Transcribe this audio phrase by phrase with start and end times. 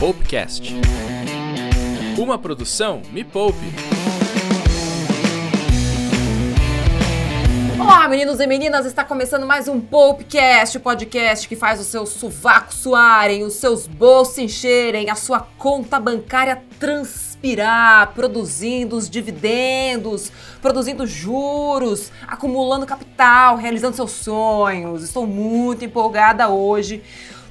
[0.00, 0.74] Poupecast.
[2.16, 3.58] Uma produção Me Poupe.
[7.78, 12.08] Olá, meninos e meninas, está começando mais um Poupecast, o podcast que faz os seus
[12.08, 20.32] sovacos suarem, os seus bolsos encherem, a sua conta bancária transpirar, produzindo os dividendos,
[20.62, 25.02] produzindo juros, acumulando capital, realizando seus sonhos.
[25.02, 27.02] Estou muito empolgada hoje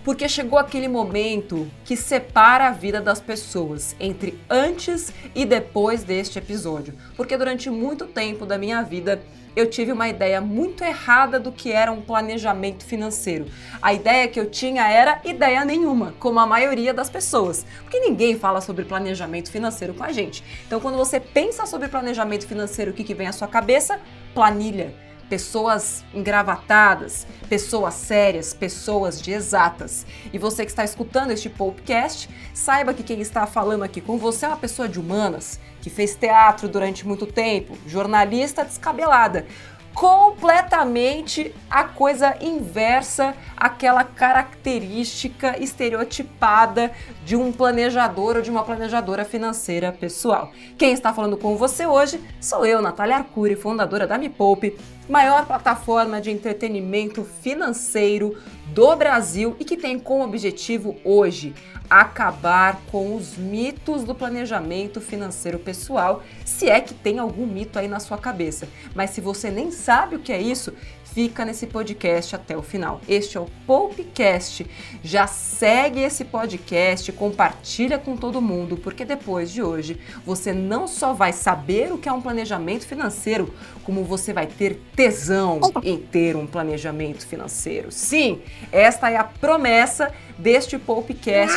[0.09, 6.39] porque chegou aquele momento que separa a vida das pessoas entre antes e depois deste
[6.39, 6.95] episódio.
[7.15, 9.21] Porque durante muito tempo da minha vida
[9.55, 13.45] eu tive uma ideia muito errada do que era um planejamento financeiro.
[13.79, 18.35] A ideia que eu tinha era ideia nenhuma, como a maioria das pessoas, porque ninguém
[18.35, 20.43] fala sobre planejamento financeiro com a gente.
[20.65, 23.99] Então, quando você pensa sobre planejamento financeiro, o que, que vem à sua cabeça?
[24.33, 24.91] Planilha
[25.29, 30.05] pessoas engravatadas, pessoas sérias, pessoas de exatas.
[30.33, 34.45] E você que está escutando este podcast, saiba que quem está falando aqui com você
[34.45, 39.45] é uma pessoa de humanas, que fez teatro durante muito tempo, jornalista descabelada
[39.93, 46.91] completamente a coisa inversa àquela característica estereotipada
[47.25, 50.51] de um planejador ou de uma planejadora financeira pessoal.
[50.77, 54.77] Quem está falando com você hoje sou eu, Natália Arcuri, fundadora da Me Poupe,
[55.09, 61.53] maior plataforma de entretenimento financeiro do Brasil e que tem como objetivo hoje
[61.89, 67.87] acabar com os mitos do planejamento financeiro pessoal, se é que tem algum mito aí
[67.87, 68.67] na sua cabeça.
[68.93, 70.71] Mas se você nem sabe o que é isso,
[71.13, 73.01] fica nesse podcast até o final.
[73.07, 74.65] Este é o Poupecast.
[75.03, 81.13] Já segue esse podcast, compartilha com todo mundo, porque depois de hoje você não só
[81.13, 86.35] vai saber o que é um planejamento financeiro, como você vai ter tesão em ter
[86.35, 87.91] um planejamento financeiro.
[87.91, 91.55] Sim, esta é a promessa deste Poupecast.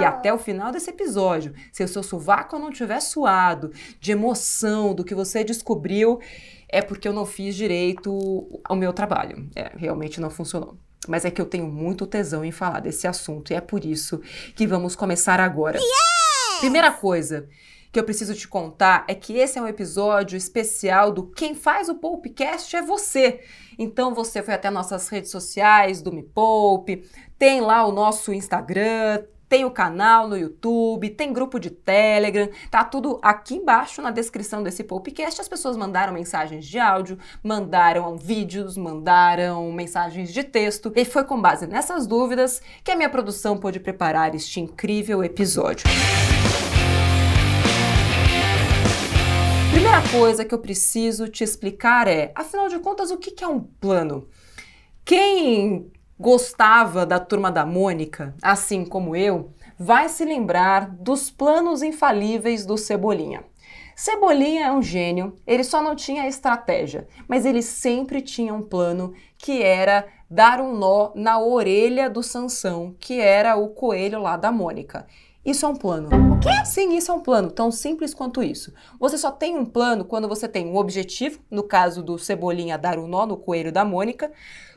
[0.00, 4.94] E até o final desse episódio, se o seu sovaco não tiver suado de emoção
[4.94, 6.20] do que você descobriu,
[6.68, 9.48] é porque eu não fiz direito o meu trabalho.
[9.54, 10.76] É, realmente não funcionou.
[11.08, 14.20] Mas é que eu tenho muito tesão em falar desse assunto e é por isso
[14.54, 15.78] que vamos começar agora.
[15.78, 16.60] Yes!
[16.60, 17.48] Primeira coisa
[17.92, 21.88] que eu preciso te contar é que esse é um episódio especial do Quem Faz
[21.88, 23.40] o Poupecast é você.
[23.78, 27.08] Então você foi até nossas redes sociais do Me Poupe,
[27.38, 32.84] tem lá o nosso Instagram, tem o canal no YouTube, tem grupo de Telegram, tá
[32.84, 35.40] tudo aqui embaixo na descrição desse podcast.
[35.40, 41.40] As pessoas mandaram mensagens de áudio, mandaram vídeos, mandaram mensagens de texto, e foi com
[41.40, 45.86] base nessas dúvidas que a minha produção pôde preparar este incrível episódio.
[49.70, 53.60] Primeira coisa que eu preciso te explicar é, afinal de contas, o que é um
[53.60, 54.26] plano?
[55.04, 62.64] Quem gostava da turma da Mônica, assim como eu, vai se lembrar dos planos infalíveis
[62.64, 63.44] do Cebolinha.
[63.94, 69.14] Cebolinha é um gênio, ele só não tinha estratégia, mas ele sempre tinha um plano
[69.38, 74.52] que era dar um nó na orelha do Sansão, que era o coelho lá da
[74.52, 75.06] Mônica.
[75.44, 76.08] Isso é um plano.
[76.34, 76.50] O quê?
[76.64, 78.74] Sim, isso é um plano, tão simples quanto isso.
[78.98, 82.98] Você só tem um plano quando você tem um objetivo, no caso do Cebolinha dar
[82.98, 84.30] um nó no coelho da Mônica,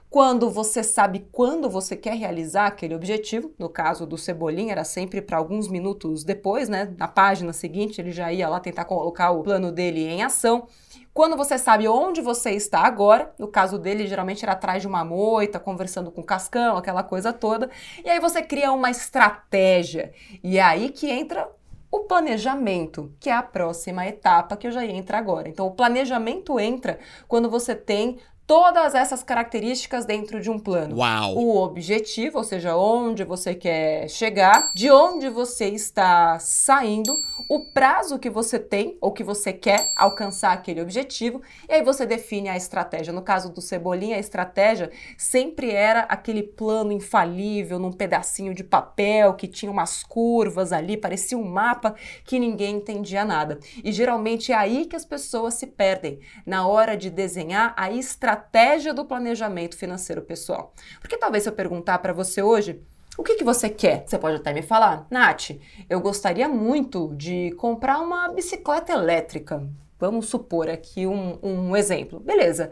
[0.09, 5.22] quando você sabe quando você quer realizar aquele objetivo, no caso do Cebolinha era sempre
[5.22, 6.92] para alguns minutos depois, né?
[6.97, 10.68] Na página seguinte ele já ia lá tentar colocar o plano dele em ação.
[11.14, 15.06] Quando você sabe onde você está agora, no caso dele geralmente era atrás de uma
[15.06, 17.69] moita, conversando com o Cascão, aquela coisa toda,
[18.03, 20.12] e aí você cria uma estratégia.
[20.44, 21.48] E é aí que entra
[21.92, 25.50] o planejamento, que é a próxima etapa que eu já ia entrar agora.
[25.50, 28.19] Então, o planejamento entra quando você tem
[28.50, 30.98] todas essas características dentro de um plano.
[30.98, 31.38] Uau.
[31.38, 37.14] O objetivo, ou seja, onde você quer chegar, de onde você está saindo,
[37.48, 42.08] o prazo que você tem ou que você quer alcançar aquele objetivo, e aí você
[42.08, 43.14] define a estratégia.
[43.14, 49.36] No caso do Cebolinha, a estratégia sempre era aquele plano infalível num pedacinho de papel
[49.36, 51.94] que tinha umas curvas ali, parecia um mapa
[52.25, 53.60] que ninguém entendia nada.
[53.84, 58.38] E geralmente é aí que as pessoas se perdem, na hora de desenhar a estratégia
[58.39, 60.74] estratégia do planejamento financeiro pessoal.
[61.01, 62.81] Porque talvez se eu perguntar para você hoje,
[63.18, 64.03] o que, que você quer?
[64.07, 65.51] Você pode até me falar, Nath,
[65.89, 69.68] eu gostaria muito de comprar uma bicicleta elétrica.
[70.00, 72.19] Vamos supor aqui um, um exemplo.
[72.19, 72.71] Beleza.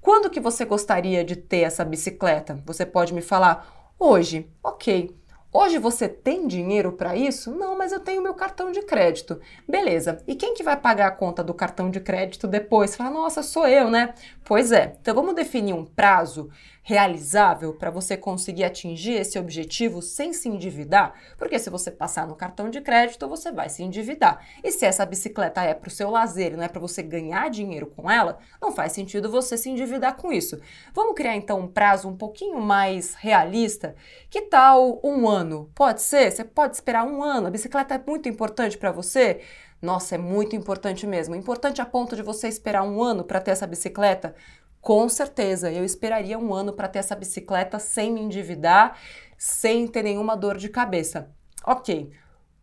[0.00, 2.60] Quando que você gostaria de ter essa bicicleta?
[2.64, 4.48] Você pode me falar hoje.
[4.62, 5.14] Ok.
[5.54, 7.50] Hoje você tem dinheiro para isso?
[7.54, 9.38] Não, mas eu tenho meu cartão de crédito.
[9.68, 10.22] Beleza.
[10.26, 12.96] E quem que vai pagar a conta do cartão de crédito depois?
[12.96, 14.14] Fala, nossa, sou eu, né?
[14.44, 14.96] Pois é.
[14.98, 16.48] Então vamos definir um prazo
[16.82, 21.14] realizável para você conseguir atingir esse objetivo sem se endividar?
[21.38, 24.44] Porque se você passar no cartão de crédito, você vai se endividar.
[24.62, 27.86] E se essa bicicleta é para o seu lazer, não é para você ganhar dinheiro
[27.86, 30.60] com ela, não faz sentido você se endividar com isso.
[30.92, 33.94] Vamos criar então um prazo um pouquinho mais realista?
[34.28, 35.70] Que tal um ano?
[35.74, 36.30] Pode ser?
[36.30, 37.46] Você pode esperar um ano.
[37.46, 39.40] A bicicleta é muito importante para você?
[39.82, 41.34] Nossa, é muito importante mesmo.
[41.34, 44.32] Importante a ponto de você esperar um ano para ter essa bicicleta?
[44.82, 48.98] Com certeza, eu esperaria um ano para ter essa bicicleta sem me endividar,
[49.38, 51.30] sem ter nenhuma dor de cabeça.
[51.64, 52.10] Ok,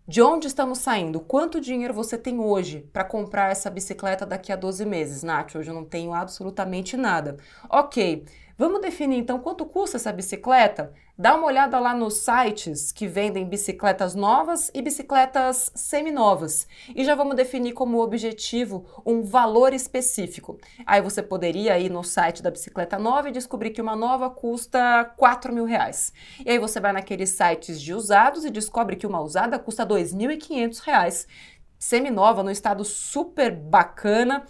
[0.05, 1.21] de onde estamos saindo?
[1.21, 5.23] Quanto dinheiro você tem hoje para comprar essa bicicleta daqui a 12 meses?
[5.23, 7.37] Nath, hoje eu não tenho absolutamente nada.
[7.69, 8.25] Ok,
[8.59, 10.91] Vamos definir então quanto custa essa bicicleta?
[11.19, 16.65] Dá uma olhada lá nos sites que vendem bicicletas novas e bicicletas seminovas.
[16.95, 20.57] E já vamos definir como objetivo um valor específico.
[20.85, 25.03] Aí você poderia ir no site da bicicleta nova e descobrir que uma nova custa
[25.17, 26.13] 4 mil reais.
[26.45, 30.79] E aí você vai naqueles sites de usados e descobre que uma usada custa 2.500
[30.79, 31.27] reais.
[31.77, 34.45] Seminova, no estado super bacana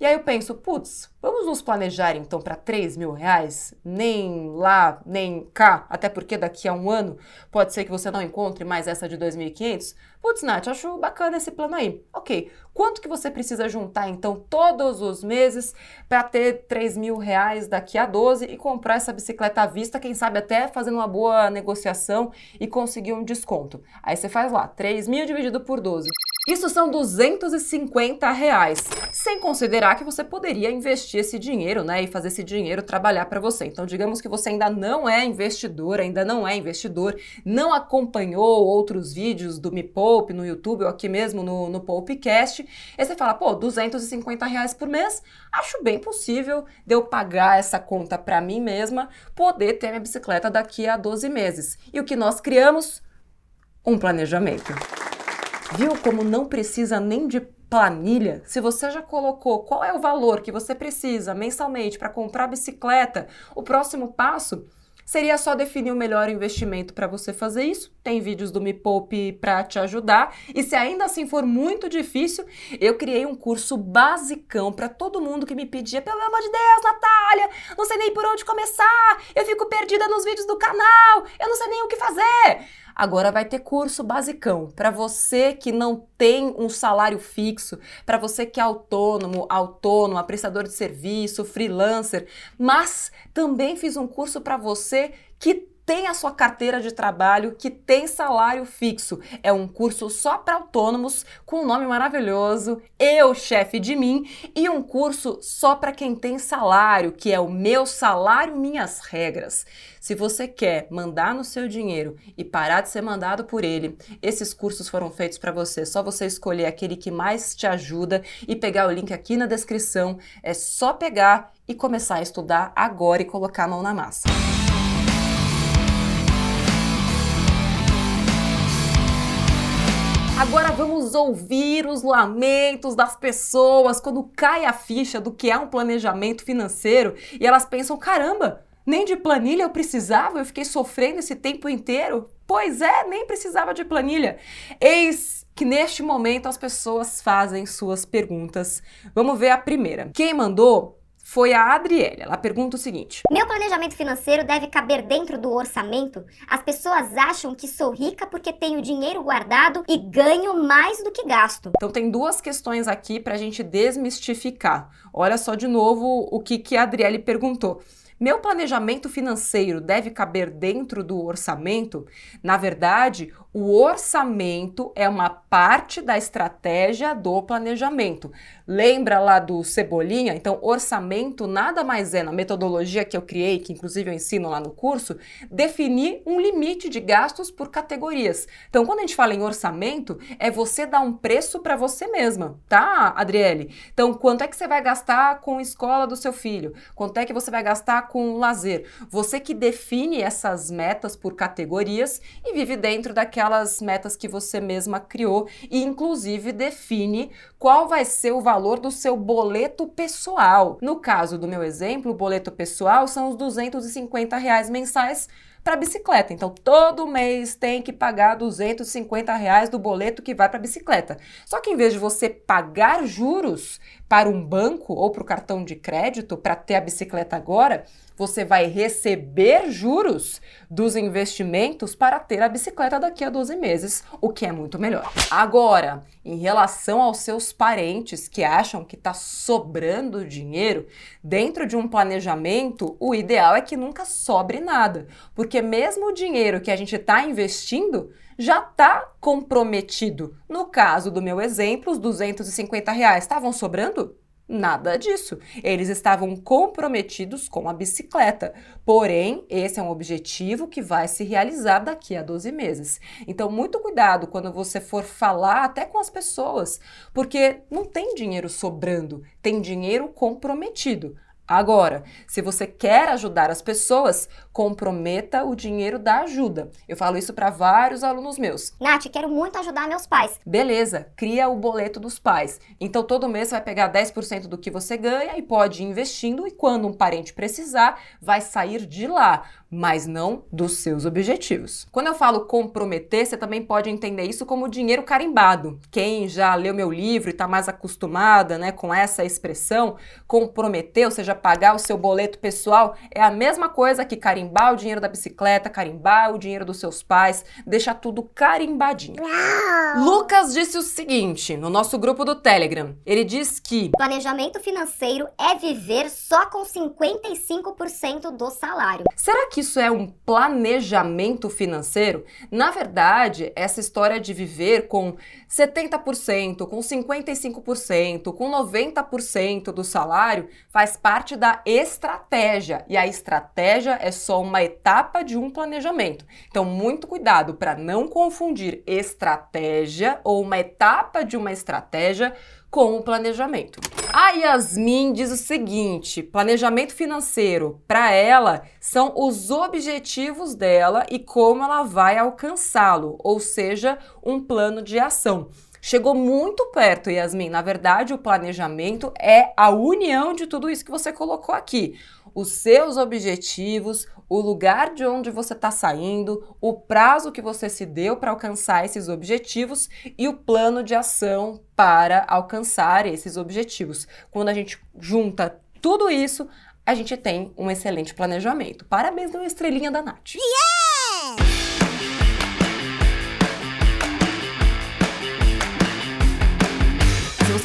[0.00, 3.74] e aí eu penso, putz, vamos nos planejar então para 3 mil reais?
[3.84, 7.18] Nem lá, nem cá, até porque daqui a um ano
[7.50, 9.94] pode ser que você não encontre mais essa de 2.500.
[10.22, 12.02] Putz, Nath, acho bacana esse plano aí.
[12.14, 15.74] Ok, quanto que você precisa juntar então todos os meses
[16.08, 20.14] para ter 3 mil reais daqui a 12 e comprar essa bicicleta à vista, quem
[20.14, 23.82] sabe até fazendo uma boa negociação e conseguir um desconto?
[24.02, 26.08] Aí você faz lá, 3 mil dividido por 12.
[26.48, 28.82] Isso são 250 reais,
[29.12, 33.38] sem considerar que você poderia investir esse dinheiro, né, e fazer esse dinheiro trabalhar para
[33.38, 33.66] você.
[33.66, 37.14] Então, digamos que você ainda não é investidor, ainda não é investidor,
[37.44, 42.66] não acompanhou outros vídeos do Me Poupe no YouTube ou aqui mesmo no, no Poupecast,
[42.96, 45.22] e você fala, pô, 250 reais por mês,
[45.52, 50.50] acho bem possível de eu pagar essa conta para mim mesma, poder ter minha bicicleta
[50.50, 51.78] daqui a 12 meses.
[51.92, 53.02] E o que nós criamos?
[53.84, 54.72] Um planejamento.
[55.76, 58.42] Viu como não precisa nem de planilha?
[58.44, 63.28] Se você já colocou qual é o valor que você precisa mensalmente para comprar bicicleta,
[63.54, 64.66] o próximo passo
[65.06, 67.92] seria só definir o melhor investimento para você fazer isso.
[68.02, 70.36] Tem vídeos do Me Poupe para te ajudar.
[70.52, 72.44] E se ainda assim for muito difícil,
[72.80, 76.82] eu criei um curso basicão para todo mundo que me pedia, pelo amor de Deus,
[76.82, 79.22] Natália, não sei nem por onde começar.
[79.34, 81.24] Eu fico perdida nos vídeos do canal.
[81.38, 82.66] Eu não sei nem o que fazer.
[83.00, 84.70] Agora vai ter curso basicão.
[84.76, 90.64] Para você que não tem um salário fixo, para você que é autônomo, autônoma, prestador
[90.64, 96.80] de serviço, freelancer, mas também fiz um curso para você que tem a sua carteira
[96.80, 99.18] de trabalho, que tem salário fixo.
[99.42, 104.22] É um curso só para autônomos, com um nome maravilhoso, Eu, Chefe de Mim,
[104.54, 109.66] e um curso só para quem tem salário, que é o Meu Salário Minhas Regras.
[110.00, 114.54] Se você quer mandar no seu dinheiro e parar de ser mandado por ele, esses
[114.54, 115.84] cursos foram feitos para você.
[115.84, 120.20] Só você escolher aquele que mais te ajuda e pegar o link aqui na descrição.
[120.40, 124.28] É só pegar e começar a estudar agora e colocar a mão na massa.
[130.40, 135.66] Agora vamos ouvir os lamentos das pessoas quando cai a ficha do que é um
[135.66, 141.36] planejamento financeiro e elas pensam: caramba, nem de planilha eu precisava, eu fiquei sofrendo esse
[141.36, 142.30] tempo inteiro.
[142.46, 144.38] Pois é, nem precisava de planilha.
[144.80, 148.82] Eis que neste momento as pessoas fazem suas perguntas.
[149.14, 150.10] Vamos ver a primeira.
[150.14, 150.99] Quem mandou
[151.30, 152.22] foi a Adriele.
[152.22, 156.24] Ela pergunta o seguinte: Meu planejamento financeiro deve caber dentro do orçamento?
[156.48, 161.24] As pessoas acham que sou rica porque tenho dinheiro guardado e ganho mais do que
[161.24, 161.70] gasto.
[161.76, 164.90] Então tem duas questões aqui para a gente desmistificar.
[165.14, 167.80] Olha só de novo o que, que a Adriele perguntou.
[168.22, 172.06] Meu planejamento financeiro deve caber dentro do orçamento?
[172.42, 178.30] Na verdade, o orçamento é uma parte da estratégia do planejamento.
[178.68, 180.34] Lembra lá do Cebolinha?
[180.34, 184.60] Então, orçamento nada mais é, na metodologia que eu criei, que inclusive eu ensino lá
[184.60, 185.16] no curso,
[185.50, 188.46] definir um limite de gastos por categorias.
[188.68, 192.60] Então, quando a gente fala em orçamento, é você dar um preço para você mesma,
[192.68, 193.74] tá, Adriele?
[193.94, 196.74] Então, quanto é que você vai gastar com a escola do seu filho?
[196.94, 198.86] Quanto é que você vai gastar com lazer?
[199.08, 204.60] Você que define essas metas por categorias e vive dentro daquela aquelas metas que você
[204.60, 210.78] mesma criou e, inclusive, define qual vai ser o valor do seu boleto pessoal.
[210.82, 215.28] No caso do meu exemplo, o boleto pessoal são os 250 reais mensais
[215.62, 216.32] para bicicleta.
[216.32, 221.18] Então, todo mês tem que pagar 250 reais do boleto que vai para bicicleta.
[221.46, 225.64] Só que em vez de você pagar juros para um banco ou para o cartão
[225.64, 227.84] de crédito para ter a bicicleta agora,
[228.20, 234.28] você vai receber juros dos investimentos para ter a bicicleta daqui a 12 meses, o
[234.28, 235.10] que é muito melhor.
[235.30, 240.86] Agora, em relação aos seus parentes que acham que está sobrando dinheiro,
[241.24, 246.60] dentro de um planejamento, o ideal é que nunca sobre nada, porque mesmo o dinheiro
[246.60, 250.36] que a gente está investindo já está comprometido.
[250.46, 254.14] No caso do meu exemplo, os 250 reais estavam sobrando?
[254.52, 255.38] Nada disso.
[255.62, 258.52] Eles estavam comprometidos com a bicicleta.
[258.84, 263.00] Porém, esse é um objetivo que vai se realizar daqui a 12 meses.
[263.28, 266.80] Então, muito cuidado quando você for falar até com as pessoas,
[267.14, 271.16] porque não tem dinheiro sobrando, tem dinheiro comprometido.
[271.46, 276.70] Agora, se você quer ajudar as pessoas, comprometa o dinheiro da ajuda.
[276.88, 278.74] Eu falo isso para vários alunos meus.
[278.80, 280.38] Nath, quero muito ajudar meus pais.
[280.44, 282.60] Beleza, cria o boleto dos pais.
[282.80, 286.46] Então todo mês você vai pegar 10% do que você ganha e pode ir investindo
[286.46, 291.86] e quando um parente precisar, vai sair de lá mas não dos seus objetivos.
[291.92, 295.78] Quando eu falo comprometer, você também pode entender isso como dinheiro carimbado.
[295.90, 301.10] Quem já leu meu livro e está mais acostumada né, com essa expressão, comprometer, ou
[301.12, 304.39] seja, pagar o seu boleto pessoal, é a mesma coisa que carimbar
[304.72, 309.22] o dinheiro da bicicleta, carimbar o dinheiro dos seus pais, deixar tudo carimbadinho.
[309.22, 310.04] Uau!
[310.04, 312.96] Lucas disse o seguinte no nosso grupo do Telegram.
[313.04, 319.04] Ele diz que planejamento financeiro é viver só com 55% do salário.
[319.16, 322.24] Será que isso é um planejamento financeiro?
[322.50, 325.16] Na verdade, essa história de viver com
[325.48, 332.84] 70%, com 55%, com 90% do salário faz parte da estratégia.
[332.88, 336.24] E a estratégia é só uma etapa de um planejamento.
[336.48, 342.34] Então, muito cuidado para não confundir estratégia ou uma etapa de uma estratégia
[342.70, 343.80] com o planejamento.
[344.12, 351.64] A Yasmin diz o seguinte: planejamento financeiro, para ela, são os objetivos dela e como
[351.64, 355.50] ela vai alcançá-lo, ou seja, um plano de ação.
[355.82, 357.48] Chegou muito perto, Yasmin.
[357.48, 361.98] Na verdade, o planejamento é a união de tudo isso que você colocou aqui.
[362.34, 367.84] Os seus objetivos, o lugar de onde você está saindo, o prazo que você se
[367.84, 374.06] deu para alcançar esses objetivos e o plano de ação para alcançar esses objetivos.
[374.30, 376.48] Quando a gente junta tudo isso,
[376.86, 378.84] a gente tem um excelente planejamento.
[378.84, 380.34] Parabéns, uma estrelinha da Nath.
[380.36, 381.59] Yeah!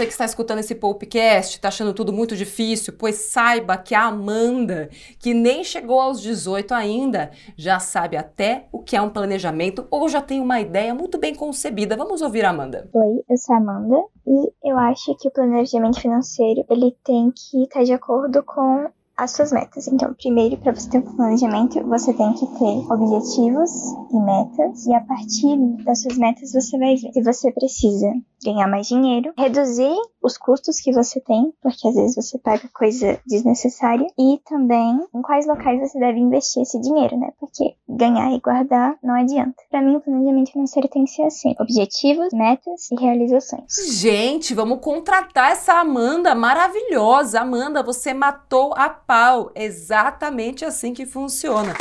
[0.06, 4.90] Que está escutando esse podcast, está achando tudo muito difícil, pois saiba que a Amanda,
[5.20, 10.08] que nem chegou aos 18 ainda, já sabe até o que é um planejamento ou
[10.08, 11.98] já tem uma ideia muito bem concebida.
[11.98, 12.90] Vamos ouvir a Amanda.
[12.94, 17.64] Oi, eu sou a Amanda e eu acho que o planejamento financeiro ele tem que
[17.64, 19.88] estar de acordo com as suas metas.
[19.88, 23.72] Então, primeiro, para você ter um planejamento, você tem que ter objetivos
[24.12, 28.12] e metas, e a partir das suas metas você vai ver se você precisa
[28.46, 33.20] ganhar mais dinheiro, reduzir os custos que você tem, porque às vezes você paga coisa
[33.26, 37.32] desnecessária, e também em quais locais você deve investir esse dinheiro, né?
[37.40, 39.56] Porque ganhar e guardar não adianta.
[39.70, 43.66] Para mim, o planejamento financeiro tem que ser assim: objetivos, metas e realizações.
[44.00, 47.42] Gente, vamos contratar essa Amanda maravilhosa.
[47.42, 49.52] Amanda, você matou a pau.
[49.56, 51.74] Exatamente assim que funciona.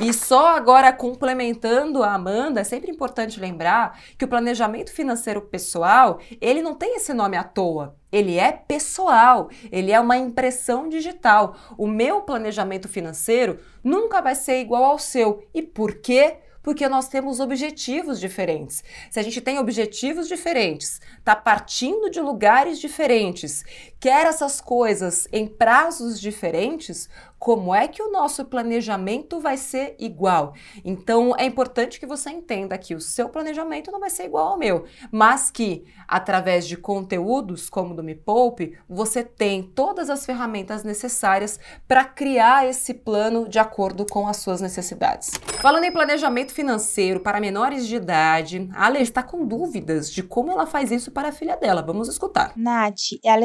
[0.00, 6.18] E só agora complementando a Amanda, é sempre importante lembrar que o planejamento financeiro pessoal,
[6.40, 7.96] ele não tem esse nome à toa.
[8.10, 11.56] Ele é pessoal, ele é uma impressão digital.
[11.78, 15.46] O meu planejamento financeiro nunca vai ser igual ao seu.
[15.54, 16.38] E por quê?
[16.64, 18.82] porque nós temos objetivos diferentes.
[19.10, 23.62] Se a gente tem objetivos diferentes, está partindo de lugares diferentes,
[24.04, 27.08] quer essas coisas em prazos diferentes,
[27.38, 30.54] como é que o nosso planejamento vai ser igual?
[30.84, 34.58] Então é importante que você entenda que o seu planejamento não vai ser igual ao
[34.58, 40.24] meu, mas que através de conteúdos como o do Me Poupe, você tem todas as
[40.24, 45.30] ferramentas necessárias para criar esse plano de acordo com as suas necessidades.
[45.60, 50.50] Falando em planejamento financeiro para menores de idade, a Ale está com dúvidas de como
[50.50, 51.82] ela faz isso para a filha dela.
[51.82, 52.52] Vamos escutar.
[52.54, 53.36] Nath, é a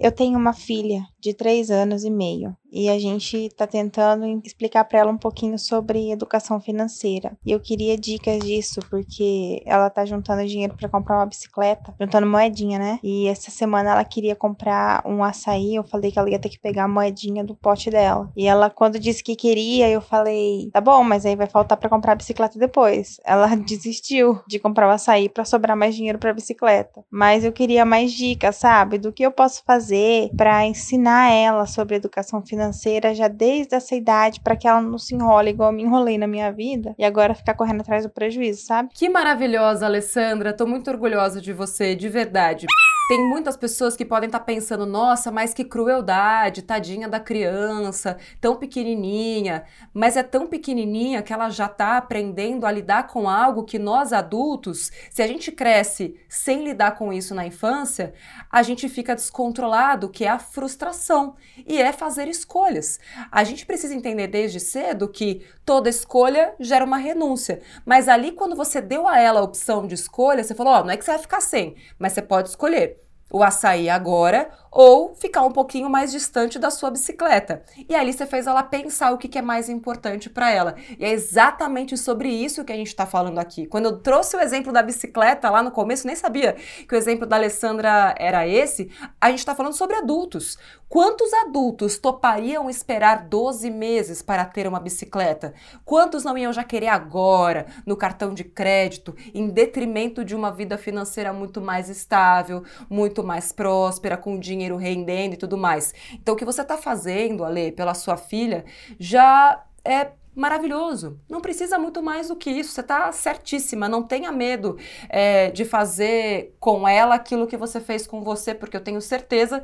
[0.00, 4.84] Eu tenho uma filha de 3 anos e meio e a gente está tentando explicar
[4.84, 7.36] para ela um pouquinho sobre educação financeira.
[7.44, 12.26] E eu queria dicas disso porque ela tá juntando dinheiro para comprar uma bicicleta, juntando
[12.26, 12.98] moedinha, né?
[13.02, 16.58] E essa semana ela queria comprar um açaí, eu falei que ela ia ter que
[16.58, 18.30] pegar a moedinha do pote dela.
[18.34, 21.90] E ela quando disse que queria, eu falei: "Tá bom, mas aí vai faltar para
[21.90, 23.20] comprar a bicicleta depois".
[23.24, 27.04] Ela desistiu de comprar o açaí para sobrar mais dinheiro para bicicleta.
[27.10, 28.96] Mas eu queria mais dicas, sabe?
[28.96, 33.94] Do que eu posso fazer para ensinar ensinar ela sobre educação financeira já desde essa
[33.94, 37.04] idade para que ela não se enrole igual eu me enrolei na minha vida e
[37.04, 38.88] agora ficar correndo atrás do prejuízo, sabe?
[38.94, 40.56] Que maravilhosa, Alessandra.
[40.56, 42.66] Tô muito orgulhosa de você, de verdade.
[43.12, 48.16] Tem muitas pessoas que podem estar tá pensando, nossa, mas que crueldade, tadinha da criança,
[48.40, 49.64] tão pequenininha.
[49.92, 54.14] Mas é tão pequenininha que ela já está aprendendo a lidar com algo que nós
[54.14, 58.14] adultos, se a gente cresce sem lidar com isso na infância,
[58.50, 62.98] a gente fica descontrolado, que é a frustração e é fazer escolhas.
[63.30, 67.60] A gente precisa entender desde cedo que toda escolha gera uma renúncia.
[67.84, 70.84] Mas ali, quando você deu a ela a opção de escolha, você falou: Ó, oh,
[70.84, 73.01] não é que você vai ficar sem, mas você pode escolher
[73.32, 77.62] o açaí agora ou ficar um pouquinho mais distante da sua bicicleta.
[77.86, 80.74] E ali você fez ela pensar o que, é mais importante para ela.
[80.98, 83.66] E é exatamente sobre isso que a gente está falando aqui.
[83.66, 86.56] Quando eu trouxe o exemplo da bicicleta lá no começo, nem sabia
[86.88, 88.90] que o exemplo da Alessandra era esse.
[89.20, 90.56] A gente está falando sobre adultos.
[90.88, 95.54] Quantos adultos topariam esperar 12 meses para ter uma bicicleta?
[95.84, 100.76] Quantos não iam já querer agora, no cartão de crédito, em detrimento de uma vida
[100.76, 104.61] financeira muito mais estável, muito mais próspera, com dinheiro?
[104.62, 105.92] Dinheiro rendendo e tudo mais.
[106.12, 108.64] Então, o que você está fazendo, Ale, pela sua filha,
[108.98, 111.20] já é maravilhoso.
[111.28, 112.72] Não precisa muito mais do que isso.
[112.72, 113.88] Você está certíssima.
[113.88, 114.78] Não tenha medo
[115.08, 119.62] é, de fazer com ela aquilo que você fez com você, porque eu tenho certeza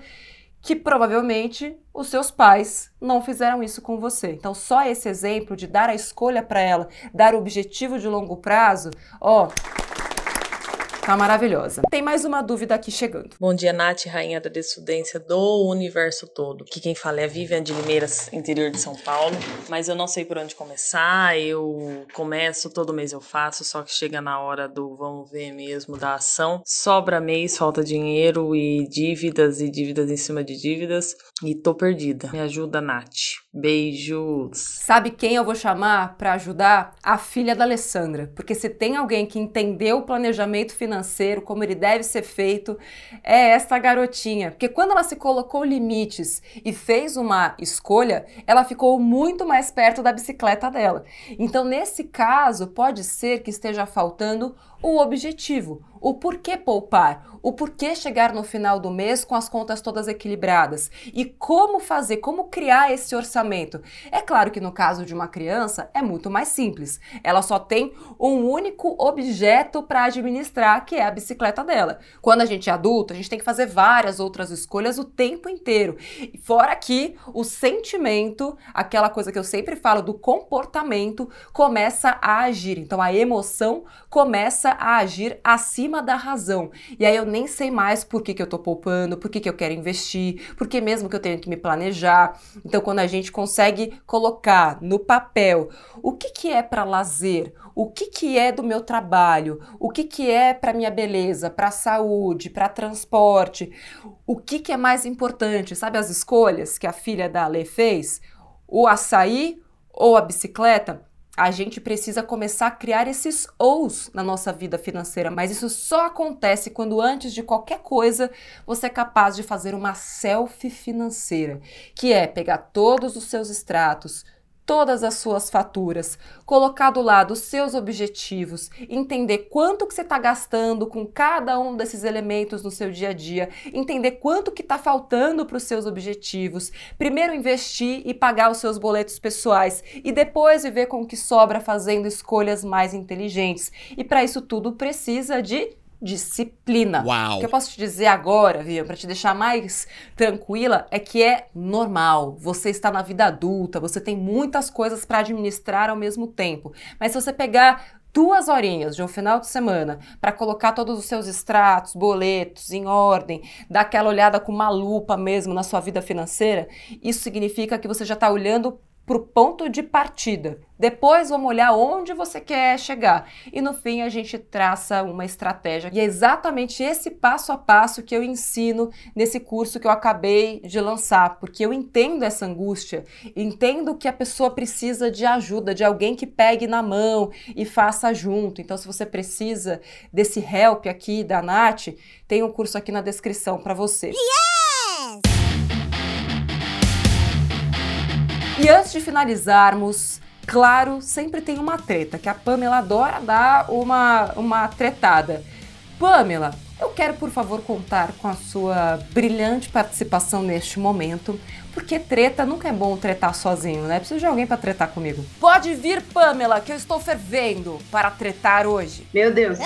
[0.61, 4.33] que provavelmente os seus pais não fizeram isso com você.
[4.33, 8.37] Então, só esse exemplo de dar a escolha para ela, dar o objetivo de longo
[8.37, 8.91] prazo,
[9.21, 9.49] ó.
[11.09, 11.81] Tá maravilhosa.
[11.91, 13.31] Tem mais uma dúvida aqui chegando.
[13.41, 16.67] Bom dia, Nath, rainha da descendência do universo todo.
[16.67, 19.35] Que quem fala é a Vivian de Limeiras, interior de São Paulo.
[19.71, 21.39] Mas eu não sei por onde começar.
[21.39, 25.97] Eu começo, todo mês eu faço, só que chega na hora do vamos ver mesmo
[25.97, 26.61] da ação.
[26.67, 31.17] Sobra mês, falta dinheiro e dívidas e dívidas em cima de dívidas.
[31.43, 32.29] E tô perdida.
[32.31, 33.39] Me ajuda, Nath.
[33.51, 34.59] Beijos.
[34.59, 36.95] Sabe quem eu vou chamar para ajudar?
[37.03, 38.31] A filha da Alessandra.
[38.37, 42.77] Porque se tem alguém que entendeu o planejamento financeiro, financeiro, como ele deve ser feito,
[43.23, 44.51] é essa garotinha.
[44.51, 50.03] Porque quando ela se colocou limites e fez uma escolha, ela ficou muito mais perto
[50.03, 51.05] da bicicleta dela.
[51.39, 57.95] Então, nesse caso, pode ser que esteja faltando o objetivo, o porquê poupar, o porquê
[57.95, 62.93] chegar no final do mês com as contas todas equilibradas e como fazer, como criar
[62.93, 63.81] esse orçamento.
[64.11, 67.01] É claro que no caso de uma criança é muito mais simples.
[67.23, 71.99] Ela só tem um único objeto para administrar, que é a bicicleta dela.
[72.21, 75.49] Quando a gente é adulto, a gente tem que fazer várias outras escolhas o tempo
[75.49, 75.97] inteiro.
[76.43, 82.79] Fora que o sentimento, aquela coisa que eu sempre falo do comportamento, começa a agir.
[82.79, 86.71] Então a emoção começa a agir acima da razão.
[86.99, 89.49] E aí eu nem sei mais por que, que eu tô poupando, por que, que
[89.49, 92.41] eu quero investir, porque mesmo que eu tenho que me planejar.
[92.65, 95.71] Então, quando a gente consegue colocar no papel
[96.03, 100.05] o que, que é para lazer, o que, que é do meu trabalho, o que,
[100.05, 103.73] que é para minha beleza, para saúde, para transporte,
[104.27, 108.21] o que, que é mais importante, sabe as escolhas que a filha da Ale fez?
[108.67, 111.08] O açaí ou a bicicleta?
[111.39, 116.07] A gente precisa começar a criar esses ous na nossa vida financeira, mas isso só
[116.07, 118.29] acontece quando antes de qualquer coisa
[118.67, 121.61] você é capaz de fazer uma selfie financeira,
[121.95, 124.25] que é pegar todos os seus extratos,
[124.69, 130.19] todas as suas faturas, colocar do lado os seus objetivos, entender quanto que você está
[130.19, 134.77] gastando com cada um desses elementos no seu dia a dia, entender quanto que está
[134.77, 140.65] faltando para os seus objetivos, primeiro investir e pagar os seus boletos pessoais e depois
[140.65, 143.73] viver com o que sobra fazendo escolhas mais inteligentes.
[143.97, 147.05] E para isso tudo precisa de disciplina.
[147.05, 147.37] Uau.
[147.37, 151.23] O que eu posso te dizer agora, Vivian, para te deixar mais tranquila, é que
[151.23, 152.37] é normal.
[152.39, 156.73] Você está na vida adulta, você tem muitas coisas para administrar ao mesmo tempo.
[156.99, 161.05] Mas se você pegar duas horinhas de um final de semana para colocar todos os
[161.05, 166.03] seus extratos, boletos em ordem, dar aquela olhada com uma lupa mesmo na sua vida
[166.03, 166.69] financeira,
[167.03, 170.61] isso significa que você já está olhando para o ponto de partida.
[170.79, 173.27] Depois vamos olhar onde você quer chegar.
[173.51, 175.91] E no fim a gente traça uma estratégia.
[175.93, 180.61] E é exatamente esse passo a passo que eu ensino nesse curso que eu acabei
[180.61, 185.83] de lançar, porque eu entendo essa angústia, entendo que a pessoa precisa de ajuda, de
[185.83, 188.61] alguém que pegue na mão e faça junto.
[188.61, 189.81] Então, se você precisa
[190.13, 191.89] desse help aqui da Nath,
[192.29, 194.09] tem um curso aqui na descrição para você.
[194.09, 195.38] Yes!
[198.61, 204.33] E antes de finalizarmos, claro, sempre tem uma treta, que a Pamela adora dar uma,
[204.35, 205.45] uma tretada.
[205.99, 211.39] Pamela, Eu quero, por favor, contar com a sua brilhante participação neste momento,
[211.75, 213.99] porque treta nunca é bom tretar sozinho, né?
[213.99, 215.25] Preciso de alguém para tretar comigo.
[215.41, 219.07] Pode vir, Pamela, que eu estou fervendo para tretar hoje.
[219.13, 219.59] Meu Deus.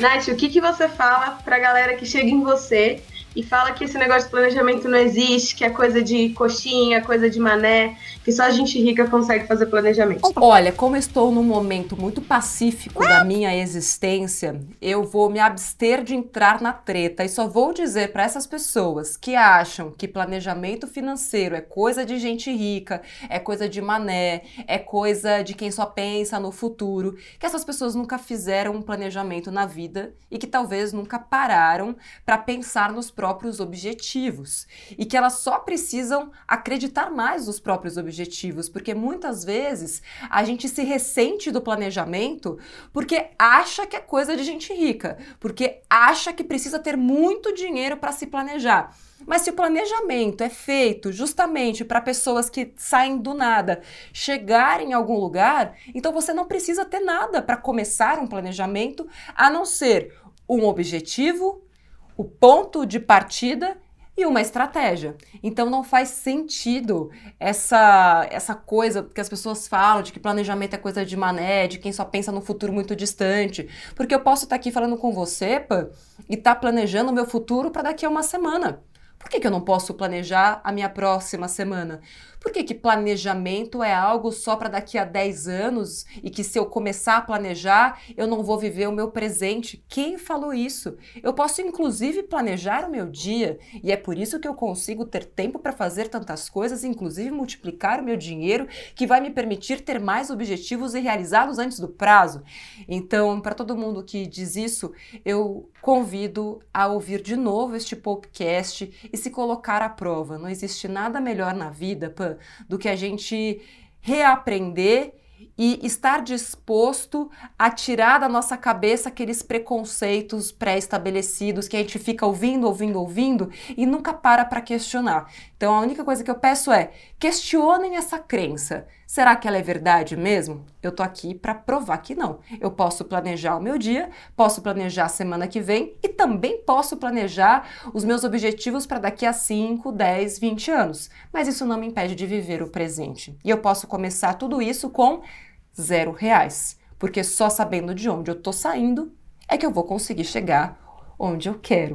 [0.00, 3.02] Nath, o que, que você fala pra galera que chega em você
[3.34, 7.28] e fala que esse negócio de planejamento não existe, que é coisa de coxinha, coisa
[7.28, 10.32] de mané, que só a gente rica consegue fazer planejamento.
[10.36, 16.02] Olha, como eu estou num momento muito pacífico da minha existência, eu vou me abster
[16.02, 20.86] de entrar na treta e só vou dizer para essas pessoas que acham que planejamento
[20.86, 25.86] financeiro é coisa de gente rica, é coisa de mané, é coisa de quem só
[25.86, 30.92] pensa no futuro, que essas pessoas nunca fizeram um planejamento na vida e que talvez
[30.92, 34.66] nunca pararam para pensar nos próprios objetivos
[34.98, 40.68] e que elas só precisam acreditar mais nos próprios objetivos, porque muitas vezes a gente
[40.68, 42.58] se ressente do planejamento
[42.92, 47.96] porque acha que é coisa de gente rica, porque acha que precisa ter muito dinheiro
[47.96, 48.94] para se planejar.
[49.26, 53.80] Mas se o planejamento é feito justamente para pessoas que saem do nada
[54.12, 59.48] chegarem em algum lugar, então você não precisa ter nada para começar um planejamento a
[59.48, 60.12] não ser
[60.46, 61.63] um objetivo,
[62.16, 63.76] o ponto de partida
[64.16, 65.16] e uma estratégia.
[65.42, 70.78] Então não faz sentido essa essa coisa que as pessoas falam de que planejamento é
[70.78, 73.68] coisa de mané, de quem só pensa no futuro muito distante.
[73.94, 75.88] Porque eu posso estar aqui falando com você, Pã,
[76.28, 78.82] e estar tá planejando o meu futuro para daqui a uma semana.
[79.18, 82.00] Por que, que eu não posso planejar a minha próxima semana?
[82.44, 86.58] Por que, que planejamento é algo só para daqui a 10 anos e que se
[86.58, 89.82] eu começar a planejar, eu não vou viver o meu presente?
[89.88, 90.94] Quem falou isso?
[91.22, 95.24] Eu posso inclusive planejar o meu dia e é por isso que eu consigo ter
[95.24, 99.98] tempo para fazer tantas coisas, inclusive multiplicar o meu dinheiro, que vai me permitir ter
[99.98, 102.42] mais objetivos e realizá-los antes do prazo.
[102.86, 104.92] Então, para todo mundo que diz isso,
[105.24, 110.36] eu convido a ouvir de novo este podcast e se colocar à prova.
[110.36, 112.33] Não existe nada melhor na vida, Pan,
[112.68, 113.60] do que a gente
[114.00, 115.14] reaprender
[115.56, 122.26] e estar disposto a tirar da nossa cabeça aqueles preconceitos pré-estabelecidos que a gente fica
[122.26, 125.30] ouvindo, ouvindo, ouvindo e nunca para para questionar.
[125.56, 128.86] Então a única coisa que eu peço é: questionem essa crença.
[129.14, 130.66] Será que ela é verdade mesmo?
[130.82, 132.40] Eu tô aqui para provar que não.
[132.60, 136.96] Eu posso planejar o meu dia, posso planejar a semana que vem e também posso
[136.96, 141.10] planejar os meus objetivos para daqui a 5, 10, 20 anos.
[141.32, 143.38] Mas isso não me impede de viver o presente.
[143.44, 145.22] E eu posso começar tudo isso com
[145.80, 146.76] zero reais.
[146.98, 149.12] Porque só sabendo de onde eu tô saindo
[149.46, 150.76] é que eu vou conseguir chegar
[151.16, 151.94] onde eu quero.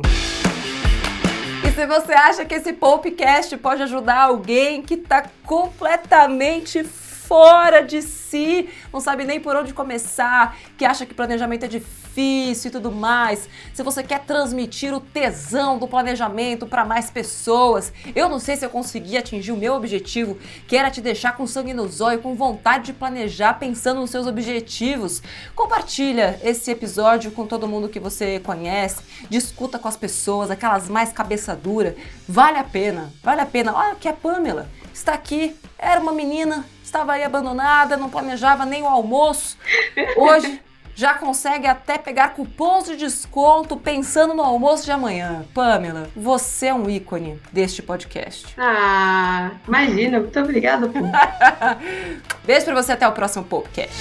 [1.67, 6.81] E se você acha que esse podcast pode ajudar alguém que está completamente
[7.29, 12.69] fora de si, não sabe nem por onde começar, que acha que planejamento é difícil
[12.69, 13.47] e tudo mais.
[13.71, 18.65] Se você quer transmitir o tesão do planejamento para mais pessoas, eu não sei se
[18.65, 22.33] eu consegui atingir o meu objetivo, que era te deixar com sangue no zóio, com
[22.33, 25.21] vontade de planejar, pensando nos seus objetivos.
[25.55, 31.13] Compartilha esse episódio com todo mundo que você conhece, discuta com as pessoas, aquelas mais
[31.13, 31.95] cabeça dura.
[32.27, 33.71] Vale a pena, vale a pena.
[33.71, 38.81] Olha que a Pamela está aqui, era uma menina estava aí abandonada, não planejava nem
[38.81, 39.57] o almoço.
[40.17, 40.59] Hoje
[40.95, 45.45] já consegue até pegar cupons de desconto pensando no almoço de amanhã.
[45.53, 48.53] Pamela, você é um ícone deste podcast.
[48.57, 50.91] Ah, imagina, muito obrigada.
[52.43, 53.95] Beijo para você até o próximo podcast.